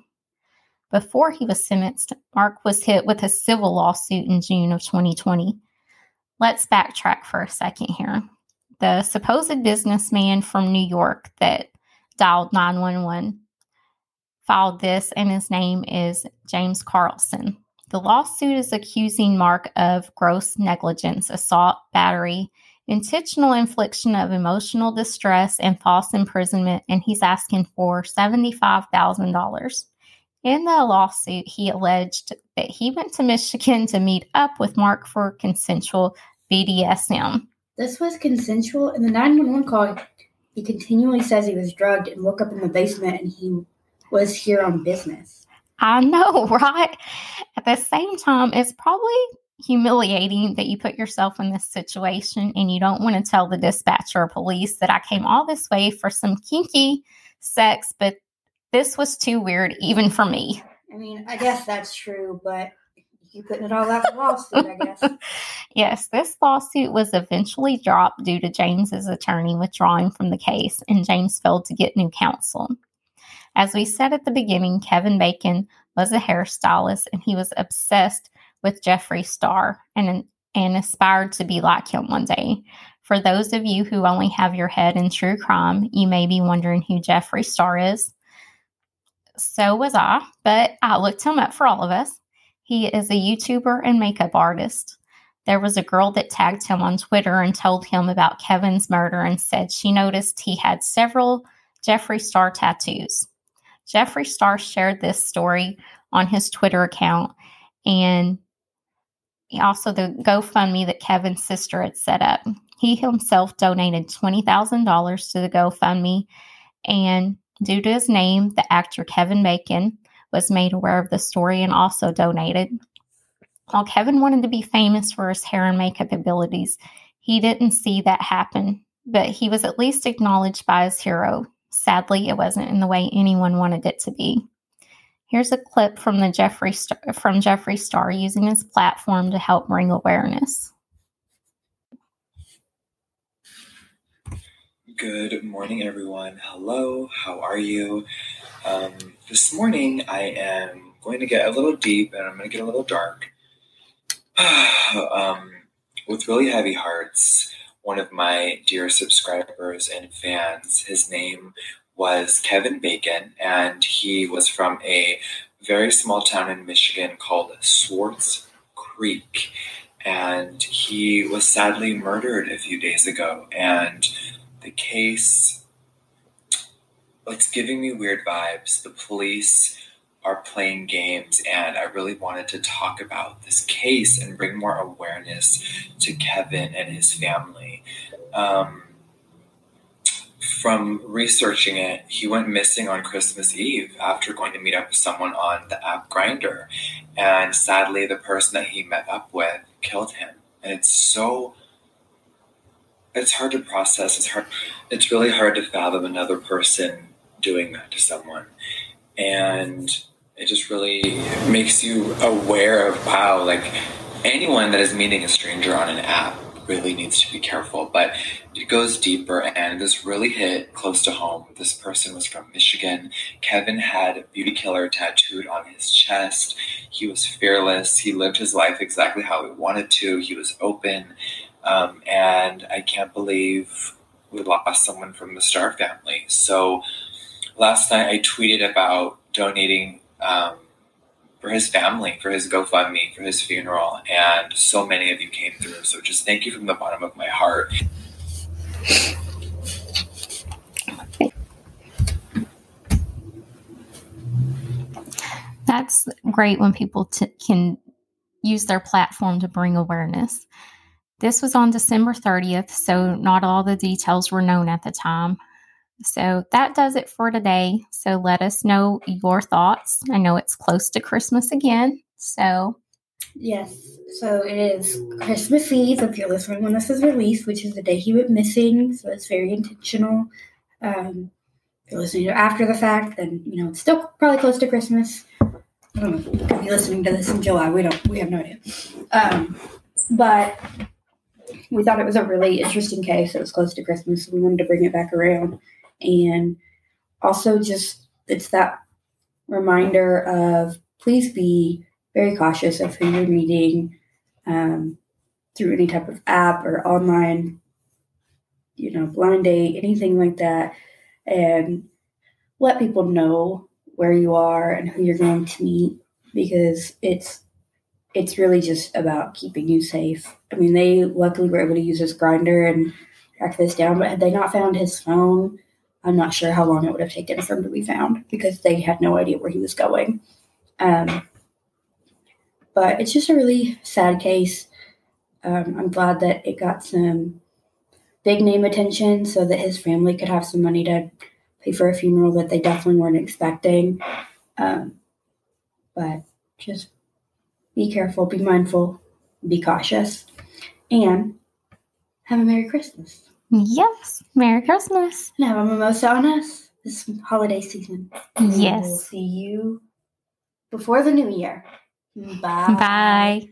Before 0.91 1.31
he 1.31 1.47
was 1.47 1.65
sentenced, 1.65 2.13
Mark 2.35 2.65
was 2.65 2.83
hit 2.83 3.07
with 3.07 3.23
a 3.23 3.29
civil 3.29 3.77
lawsuit 3.77 4.27
in 4.27 4.41
June 4.41 4.73
of 4.73 4.83
2020. 4.83 5.57
Let's 6.41 6.67
backtrack 6.67 7.25
for 7.25 7.41
a 7.41 7.49
second 7.49 7.95
here. 7.95 8.23
The 8.81 9.05
supposed 9.05 9.63
businessman 9.63 10.43
from 10.43 10.73
New 10.73 10.85
York 10.85 11.31
that 11.39 11.69
dialed 12.19 12.53
911 12.53 13.42
filed 14.53 14.81
this, 14.81 15.13
and 15.17 15.31
his 15.31 15.51
name 15.51 15.83
is 15.89 16.27
James 16.47 16.83
Carlson. 16.83 17.57
The 17.89 18.01
lawsuit 18.01 18.59
is 18.59 18.71
accusing 18.71 19.39
Mark 19.39 19.71
of 19.77 20.15
gross 20.15 20.59
negligence, 20.59 21.31
assault, 21.31 21.79
battery, 21.95 22.51
intentional 22.87 23.55
infliction 23.55 24.15
of 24.15 24.31
emotional 24.31 24.93
distress, 24.93 25.59
and 25.59 25.81
false 25.81 26.13
imprisonment, 26.13 26.83
and 26.87 27.03
he's 27.03 27.23
asking 27.23 27.67
for 27.75 28.03
$75,000. 28.03 29.85
In 30.45 30.65
the 30.65 30.85
lawsuit, 30.85 31.49
he 31.49 31.71
alleged 31.71 32.35
that 32.55 32.67
he 32.67 32.91
went 32.91 33.15
to 33.15 33.23
Michigan 33.23 33.87
to 33.87 34.01
meet 34.01 34.27
up 34.35 34.61
with 34.61 34.77
Mark 34.77 35.07
for 35.07 35.31
consensual 35.41 36.15
BDSM. 36.53 37.47
This 37.79 37.99
was 37.99 38.19
consensual. 38.19 38.91
In 38.91 39.01
the 39.01 39.11
911 39.11 39.67
call, 39.67 39.97
he 40.55 40.63
continually 40.63 41.23
says 41.23 41.47
he 41.47 41.55
was 41.55 41.73
drugged 41.73 42.09
and 42.09 42.23
woke 42.23 42.43
up 42.43 42.53
in 42.53 42.61
the 42.61 42.69
basement 42.69 43.19
and 43.19 43.33
he 43.33 43.65
was 44.13 44.35
here 44.35 44.61
on 44.61 44.85
business. 44.85 45.47
I 45.81 46.01
know, 46.01 46.47
right? 46.63 46.97
At 47.57 47.65
the 47.65 47.77
same 47.77 48.17
time, 48.19 48.53
it's 48.53 48.73
probably 48.73 49.13
humiliating 49.65 50.55
that 50.55 50.67
you 50.67 50.77
put 50.77 50.97
yourself 50.97 51.39
in 51.41 51.53
this 51.53 51.67
situation 51.67 52.53
and 52.57 52.71
you 52.71 52.81
don't 52.81 53.03
want 53.03 53.17
to 53.17 53.29
tell 53.29 53.49
the 53.49 53.57
dispatcher 53.57 54.23
or 54.23 54.29
police 54.29 54.79
that 54.79 54.91
I 54.91 55.01
came 55.09 55.25
all 55.25 55.47
this 55.47 55.69
way 55.71 55.91
for 55.91 56.11
some 56.11 56.37
kinky 56.37 57.05
sex, 57.41 57.93
but 57.99 58.17
this 58.73 58.97
was 58.97 59.17
too 59.17 59.41
weird 59.41 59.75
even 59.81 60.11
for 60.11 60.25
me. 60.25 60.63
I 60.93 60.97
mean, 60.97 61.25
I 61.29 61.37
guess 61.37 61.65
that's 61.65 61.95
true, 61.95 62.41
but 62.45 62.73
you 63.33 63.43
putting 63.43 63.65
it 63.65 63.73
all 63.73 63.91
out 63.91 64.05
the 64.11 64.17
lawsuit, 64.17 64.67
I 64.67 64.77
guess. 64.85 65.03
yes, 65.75 66.09
this 66.09 66.37
lawsuit 66.43 66.93
was 66.93 67.15
eventually 67.15 67.79
dropped 67.79 68.25
due 68.25 68.41
to 68.41 68.51
James's 68.51 69.07
attorney 69.07 69.57
withdrawing 69.57 70.11
from 70.11 70.31
the 70.31 70.37
case, 70.37 70.83
and 70.89 71.07
James 71.07 71.41
failed 71.41 71.65
to 71.67 71.75
get 71.75 71.97
new 71.97 72.11
counsel. 72.11 72.69
As 73.55 73.75
we 73.75 73.85
said 73.85 74.13
at 74.13 74.25
the 74.25 74.31
beginning, 74.31 74.81
Kevin 74.81 75.19
Bacon 75.19 75.69
was 75.97 76.13
a 76.13 76.19
hairstylist 76.19 77.07
and 77.13 77.23
he 77.23 77.37
was 77.37 77.53
obsessed 77.57 78.31
with 78.63 78.83
Jeffree 78.83 79.27
Star 79.27 79.81
and, 79.95 80.25
and 80.55 80.77
aspired 80.77 81.33
to 81.33 81.45
be 81.45 81.61
like 81.61 81.89
him 81.89 82.09
one 82.09 82.25
day. 82.25 82.63
For 83.03 83.21
those 83.21 83.53
of 83.53 83.65
you 83.67 83.85
who 83.85 84.07
only 84.07 84.29
have 84.29 84.55
your 84.55 84.69
head 84.69 84.97
in 84.97 85.11
true 85.11 85.37
crime, 85.37 85.89
you 85.93 86.07
may 86.07 86.27
be 86.27 86.41
wondering 86.41 86.83
who 86.83 87.01
Jeffree 87.01 87.45
Star 87.45 87.77
is. 87.77 88.13
So 89.37 89.77
was 89.77 89.95
I, 89.95 90.23
but 90.45 90.73
I 90.83 90.99
looked 90.99 91.25
him 91.25 91.39
up 91.39 91.53
for 91.53 91.67
all 91.67 91.83
of 91.83 91.91
us. 91.91 92.21
He 92.63 92.87
is 92.87 93.11
a 93.11 93.15
YouTuber 93.15 93.81
and 93.85 93.99
makeup 93.99 94.35
artist. 94.35 94.97
There 95.47 95.61
was 95.61 95.77
a 95.77 95.83
girl 95.83 96.13
that 96.13 96.31
tagged 96.31 96.67
him 96.67 96.81
on 96.81 96.97
Twitter 96.97 97.41
and 97.41 97.55
told 97.55 97.85
him 97.85 98.09
about 98.09 98.41
Kevin's 98.41 98.89
murder 98.89 99.21
and 99.21 99.41
said 99.41 99.73
she 99.73 99.91
noticed 99.91 100.41
he 100.41 100.57
had 100.57 100.85
several 100.85 101.45
Jeffree 101.85 102.21
Star 102.21 102.51
tattoos. 102.51 103.27
Jeffree 103.89 104.27
Star 104.27 104.59
shared 104.59 105.01
this 105.01 105.25
story 105.25 105.79
on 106.13 106.27
his 106.27 106.51
Twitter 106.51 106.83
account 106.83 107.33
and 107.85 108.39
also 109.61 109.93
the 109.93 110.17
GoFundMe 110.23 110.87
that 110.87 111.01
Kevin's 111.01 111.43
sister 111.43 111.83
had 111.83 111.97
set 111.97 112.23
up. 112.23 112.41
He 112.79 112.97
himself 112.97 113.57
donated 113.57 114.09
$20,000 114.09 115.33
to 115.33 115.41
the 115.41 115.51
GoFundMe, 115.51 116.27
and 116.85 117.37
due 117.63 117.81
to 117.83 117.93
his 117.93 118.09
name, 118.09 118.51
the 118.55 118.73
actor 118.73 119.05
Kevin 119.05 119.43
Bacon 119.43 119.99
was 120.33 120.51
made 120.51 120.73
aware 120.73 120.99
of 120.99 121.11
the 121.11 121.19
story 121.19 121.63
and 121.63 121.73
also 121.73 122.11
donated. 122.11 122.71
While 123.71 123.85
Kevin 123.85 124.21
wanted 124.21 124.43
to 124.43 124.49
be 124.49 124.63
famous 124.63 125.13
for 125.13 125.29
his 125.29 125.45
hair 125.45 125.67
and 125.67 125.79
makeup 125.79 126.13
abilities, 126.13 126.77
he 127.21 127.39
didn't 127.41 127.73
see 127.73 128.01
that 128.03 128.21
happen, 128.21 128.85
but 129.07 129.27
he 129.27 129.49
was 129.49 129.65
at 129.65 129.79
least 129.79 130.07
acknowledged 130.07 130.67
by 130.67 130.85
his 130.85 131.01
hero. 131.01 131.47
Sadly, 131.73 132.29
it 132.29 132.37
wasn't 132.37 132.69
in 132.69 132.81
the 132.81 132.87
way 132.87 133.09
anyone 133.13 133.57
wanted 133.57 133.87
it 133.87 133.99
to 134.01 134.11
be. 134.11 134.47
Here's 135.27 135.51
a 135.51 135.57
clip 135.57 135.99
from 135.99 136.21
the 136.21 136.27
Jeffree 136.27 136.75
Star, 136.75 136.99
from 137.15 137.41
Jeffree 137.41 137.79
Star 137.79 138.11
using 138.11 138.43
his 138.43 138.63
platform 138.63 139.31
to 139.31 139.39
help 139.39 139.69
bring 139.69 139.91
awareness. 139.91 140.71
Good 144.99 145.43
morning, 145.43 145.83
everyone. 145.83 146.39
Hello, 146.45 147.09
how 147.25 147.41
are 147.41 147.59
you? 147.59 148.05
Um, 148.67 148.93
this 149.31 149.55
morning, 149.55 150.05
I 150.07 150.25
am 150.25 150.93
going 151.03 151.21
to 151.21 151.27
get 151.27 151.49
a 151.49 151.51
little 151.51 151.77
deep 151.77 152.13
and 152.13 152.23
I'm 152.23 152.37
going 152.37 152.51
to 152.51 152.55
get 152.55 152.63
a 152.63 152.67
little 152.67 152.85
dark. 152.85 153.33
um, 155.11 155.51
with 156.07 156.29
really 156.29 156.51
heavy 156.51 156.75
hearts, 156.75 157.55
one 157.83 157.99
of 157.99 158.13
my 158.13 158.63
dear 158.67 158.89
subscribers 158.89 159.89
and 159.89 160.13
fans, 160.13 160.85
his 160.87 161.11
name 161.11 161.55
was 161.97 162.41
Kevin 162.41 162.79
Bacon, 162.79 163.35
and 163.41 163.85
he 163.85 164.27
was 164.27 164.49
from 164.49 164.81
a 164.83 165.21
very 165.61 165.91
small 165.91 166.23
town 166.23 166.51
in 166.51 166.67
Michigan 166.67 167.17
called 167.19 167.53
Swartz 167.61 168.49
Creek. 168.75 169.53
And 170.05 170.63
he 170.63 171.27
was 171.27 171.47
sadly 171.47 171.95
murdered 171.95 172.51
a 172.51 172.59
few 172.59 172.81
days 172.81 173.07
ago. 173.07 173.47
And 173.53 174.09
the 174.61 174.73
case, 174.73 175.65
it's 177.27 177.51
giving 177.51 177.81
me 177.81 177.93
weird 177.93 178.25
vibes. 178.27 178.83
The 178.83 178.91
police 178.91 179.79
are 180.25 180.37
playing 180.37 180.87
games, 180.87 181.43
and 181.51 181.77
I 181.77 181.83
really 181.85 182.15
wanted 182.15 182.49
to 182.49 182.61
talk 182.61 183.01
about 183.01 183.43
this 183.43 183.63
case 183.65 184.23
and 184.23 184.39
bring 184.39 184.57
more 184.57 184.77
awareness 184.77 185.89
to 186.01 186.13
Kevin 186.15 186.75
and 186.75 186.95
his 186.95 187.13
family. 187.13 187.83
Um, 188.33 188.85
from 190.61 191.01
researching 191.07 191.77
it, 191.77 192.05
he 192.09 192.27
went 192.27 192.49
missing 192.49 192.89
on 192.89 193.03
Christmas 193.03 193.57
Eve 193.57 193.97
after 194.01 194.33
going 194.33 194.53
to 194.53 194.61
meet 194.61 194.75
up 194.75 194.89
with 194.89 194.97
someone 194.97 195.33
on 195.35 195.69
the 195.69 195.87
app 195.87 196.09
Grindr. 196.09 196.67
And 197.17 197.55
sadly, 197.55 198.07
the 198.07 198.17
person 198.17 198.55
that 198.55 198.71
he 198.71 198.83
met 198.83 199.09
up 199.09 199.33
with 199.33 199.61
killed 199.81 200.13
him. 200.13 200.31
And 200.63 200.73
it's 200.73 200.89
so 200.89 201.55
it's 203.15 203.33
hard 203.33 203.53
to 203.53 203.59
process. 203.59 204.19
It's 204.19 204.29
hard 204.29 204.47
it's 204.91 205.11
really 205.11 205.31
hard 205.31 205.55
to 205.57 205.63
fathom 205.63 206.05
another 206.05 206.39
person 206.39 207.09
doing 207.41 207.73
that 207.73 207.91
to 207.91 208.01
someone. 208.01 208.47
And 209.19 210.05
it 210.43 210.49
just 210.49 210.71
really 210.71 211.03
makes 211.49 211.85
you 211.85 212.15
aware 212.15 212.89
of 212.89 213.07
wow, 213.07 213.45
like 213.45 213.63
anyone 214.25 214.73
that 214.73 214.81
is 214.81 214.93
meeting 214.93 215.23
a 215.23 215.29
stranger 215.29 215.73
on 215.73 215.89
an 215.89 215.99
app 215.99 216.37
really 216.67 216.95
needs 216.95 217.21
to 217.21 217.33
be 217.33 217.39
careful. 217.39 217.87
But 217.87 218.17
it 218.53 218.69
goes 218.69 218.99
deeper, 218.99 219.41
and 219.41 219.81
this 219.81 220.05
really 220.05 220.31
hit 220.31 220.75
close 220.75 221.01
to 221.05 221.13
home. 221.13 221.47
This 221.57 221.73
person 221.73 222.13
was 222.13 222.27
from 222.27 222.51
Michigan. 222.53 223.13
Kevin 223.41 223.79
had 223.79 224.19
a 224.19 224.23
beauty 224.33 224.51
killer 224.51 224.89
tattooed 224.89 225.47
on 225.47 225.67
his 225.67 225.93
chest. 225.93 226.57
He 226.91 227.07
was 227.07 227.25
fearless. 227.25 227.99
He 227.99 228.13
lived 228.13 228.39
his 228.39 228.53
life 228.53 228.81
exactly 228.81 229.23
how 229.23 229.45
he 229.45 229.53
wanted 229.53 229.93
to. 229.93 230.19
He 230.19 230.35
was 230.35 230.57
open. 230.61 231.15
Um, 231.63 232.03
and 232.05 232.67
I 232.69 232.81
can't 232.81 233.15
believe 233.15 233.95
we 234.33 234.43
lost 234.43 234.85
someone 234.85 235.13
from 235.13 235.37
the 235.37 235.41
Star 235.41 235.73
family. 235.75 236.25
So 236.27 236.83
last 237.57 237.93
night 237.93 238.09
I 238.09 238.19
tweeted 238.19 238.69
about 238.69 239.19
donating 239.33 240.01
um, 240.23 240.57
for 241.41 241.51
his 241.51 241.69
family, 241.69 242.19
for 242.23 242.31
his 242.31 242.49
GoFundMe, 242.49 243.15
for 243.15 243.23
his 243.23 243.41
funeral, 243.41 244.01
and 244.09 244.53
so 244.55 244.87
many 244.87 245.13
of 245.13 245.21
you 245.21 245.29
came 245.29 245.53
through. 245.61 245.83
So 245.83 246.01
just 246.01 246.25
thank 246.25 246.47
you 246.47 246.53
from 246.53 246.67
the 246.67 246.75
bottom 246.75 247.03
of 247.03 247.17
my 247.17 247.27
heart. 247.27 247.73
That's 255.67 256.07
great 256.31 256.61
when 256.61 256.73
people 256.73 257.07
t- 257.07 257.33
can 257.45 257.79
use 258.43 258.67
their 258.67 258.81
platform 258.81 259.41
to 259.41 259.49
bring 259.49 259.77
awareness. 259.77 260.47
This 261.21 261.41
was 261.41 261.55
on 261.55 261.71
December 261.71 262.13
30th, 262.13 262.71
so 262.71 263.15
not 263.15 263.45
all 263.45 263.63
the 263.63 263.77
details 263.77 264.31
were 264.33 264.43
known 264.43 264.69
at 264.69 264.83
the 264.83 264.91
time. 264.91 265.39
So 266.05 266.45
that 266.53 266.75
does 266.75 266.97
it 266.97 267.09
for 267.09 267.31
today. 267.31 267.81
So 267.91 268.17
let 268.17 268.43
us 268.43 268.65
know 268.65 269.01
your 269.07 269.41
thoughts. 269.41 270.03
I 270.11 270.19
know 270.19 270.37
it's 270.37 270.57
close 270.57 270.91
to 270.91 271.01
Christmas 271.01 271.53
again. 271.53 272.01
So, 272.17 272.77
yes. 273.35 273.99
So 274.21 274.43
it 274.45 274.57
is 274.57 275.01
Christmas 275.21 275.71
Eve 275.71 276.03
if 276.03 276.19
you're 276.19 276.29
listening 276.29 276.63
when 276.63 276.75
this 276.75 276.91
is 276.91 277.03
released, 277.03 277.47
which 277.47 277.65
is 277.65 277.75
the 277.75 277.83
day 277.83 277.99
he 277.99 278.13
went 278.13 278.31
missing. 278.31 278.95
So 278.95 279.11
it's 279.11 279.29
very 279.29 279.53
intentional. 279.53 280.27
Um, 280.81 281.31
if 281.87 281.93
you're 281.93 282.01
listening 282.01 282.27
to 282.27 282.37
after 282.37 282.67
the 282.67 282.75
fact, 282.75 283.17
then 283.17 283.43
you 283.47 283.63
know 283.63 283.71
it's 283.71 283.81
still 283.81 284.13
probably 284.19 284.39
close 284.39 284.59
to 284.59 284.69
Christmas. 284.69 285.25
I 285.41 286.01
don't 286.01 286.27
know. 286.27 286.47
Could 286.47 286.61
be 286.61 286.71
listening 286.71 287.05
to 287.05 287.13
this 287.13 287.29
in 287.29 287.43
July. 287.43 287.71
We 287.71 287.83
don't. 287.83 288.09
We 288.09 288.19
have 288.19 288.31
no 288.31 288.39
idea. 288.39 288.59
Um, 289.13 289.59
but 290.11 290.59
we 291.71 291.83
thought 291.83 292.01
it 292.01 292.07
was 292.07 292.17
a 292.17 292.25
really 292.25 292.61
interesting 292.61 293.03
case. 293.03 293.35
It 293.35 293.41
was 293.41 293.53
close 293.53 293.75
to 293.75 293.85
Christmas, 293.85 294.27
so 294.27 294.33
we 294.33 294.41
wanted 294.41 294.59
to 294.59 294.65
bring 294.65 294.85
it 294.85 294.93
back 294.93 295.13
around 295.13 295.59
and 296.05 296.57
also 297.23 297.59
just 297.61 298.09
it's 298.29 298.49
that 298.49 298.79
reminder 299.49 300.21
of 300.21 300.77
please 300.99 301.33
be 301.33 301.85
very 302.15 302.37
cautious 302.37 302.81
of 302.81 302.97
who 302.97 303.11
you're 303.11 303.27
meeting 303.27 303.99
um, 304.47 304.99
through 305.57 305.73
any 305.73 305.87
type 305.87 306.09
of 306.09 306.21
app 306.27 306.65
or 306.65 306.87
online 306.87 307.61
you 308.77 308.91
know 308.91 309.07
blind 309.07 309.45
date 309.45 309.77
anything 309.83 310.19
like 310.19 310.37
that. 310.39 310.75
And 311.27 311.89
let 312.59 312.79
people 312.79 313.05
know 313.05 313.69
where 313.95 314.13
you 314.13 314.35
are 314.35 314.73
and 314.73 314.89
who 314.89 315.03
you're 315.03 315.19
going 315.19 315.45
to 315.45 315.63
meet 315.63 315.99
because 316.35 316.95
it's 317.03 317.41
it's 318.15 318.39
really 318.39 318.61
just 318.61 318.95
about 318.95 319.35
keeping 319.35 319.69
you 319.69 319.81
safe. 319.81 320.35
I 320.53 320.57
mean 320.57 320.75
they 320.75 321.05
luckily 321.05 321.49
were 321.49 321.61
able 321.61 321.75
to 321.75 321.81
use 321.81 321.99
this 321.99 322.17
Grindr 322.17 322.71
and 322.71 322.93
track 323.39 323.57
this 323.57 323.75
down 323.75 323.99
but 323.99 324.09
had 324.09 324.21
they 324.21 324.31
not 324.31 324.53
found 324.53 324.77
his 324.77 325.01
phone 325.01 325.59
I'm 326.05 326.17
not 326.17 326.35
sure 326.35 326.53
how 326.53 326.65
long 326.65 326.85
it 326.85 326.93
would 326.93 327.01
have 327.01 327.13
taken 327.13 327.41
for 327.43 327.57
him 327.57 327.63
to 327.63 327.69
be 327.69 327.83
found 327.83 328.25
because 328.29 328.61
they 328.61 328.81
had 328.81 329.01
no 329.01 329.17
idea 329.17 329.39
where 329.39 329.51
he 329.51 329.59
was 329.59 329.75
going. 329.75 330.21
Um, 330.81 331.29
but 332.75 333.01
it's 333.01 333.13
just 333.13 333.29
a 333.29 333.35
really 333.35 333.79
sad 333.83 334.21
case. 334.21 334.67
Um, 335.45 335.77
I'm 335.79 335.91
glad 335.91 336.21
that 336.21 336.47
it 336.47 336.59
got 336.59 336.85
some 336.85 337.41
big 338.25 338.43
name 338.43 338.65
attention 338.65 339.25
so 339.25 339.45
that 339.45 339.59
his 339.59 339.79
family 339.79 340.17
could 340.17 340.29
have 340.29 340.47
some 340.47 340.63
money 340.63 340.85
to 340.85 341.11
pay 341.61 341.73
for 341.73 341.89
a 341.89 341.95
funeral 341.95 342.33
that 342.33 342.49
they 342.49 342.61
definitely 342.61 343.01
weren't 343.01 343.17
expecting. 343.17 344.01
Um, 344.59 345.01
but 345.95 346.23
just 346.59 346.89
be 347.75 347.93
careful, 347.93 348.27
be 348.27 348.39
mindful, 348.39 349.01
be 349.47 349.61
cautious, 349.61 350.27
and 350.91 351.35
have 352.25 352.41
a 352.41 352.45
Merry 352.45 352.69
Christmas. 352.69 353.32
Yes. 353.53 354.23
Merry 354.35 354.63
Christmas. 354.63 355.31
And 355.39 355.47
have 355.47 355.59
a 355.59 355.65
mimosa 355.65 356.09
on 356.09 356.25
us 356.25 356.71
this 356.85 357.09
holiday 357.23 357.61
season. 357.61 358.11
Yes. 358.41 358.83
We'll 358.83 358.97
see 358.97 359.19
you 359.19 359.83
before 360.71 361.03
the 361.03 361.13
new 361.13 361.31
year. 361.31 361.65
Bye. 362.17 362.75
Bye. 362.79 363.49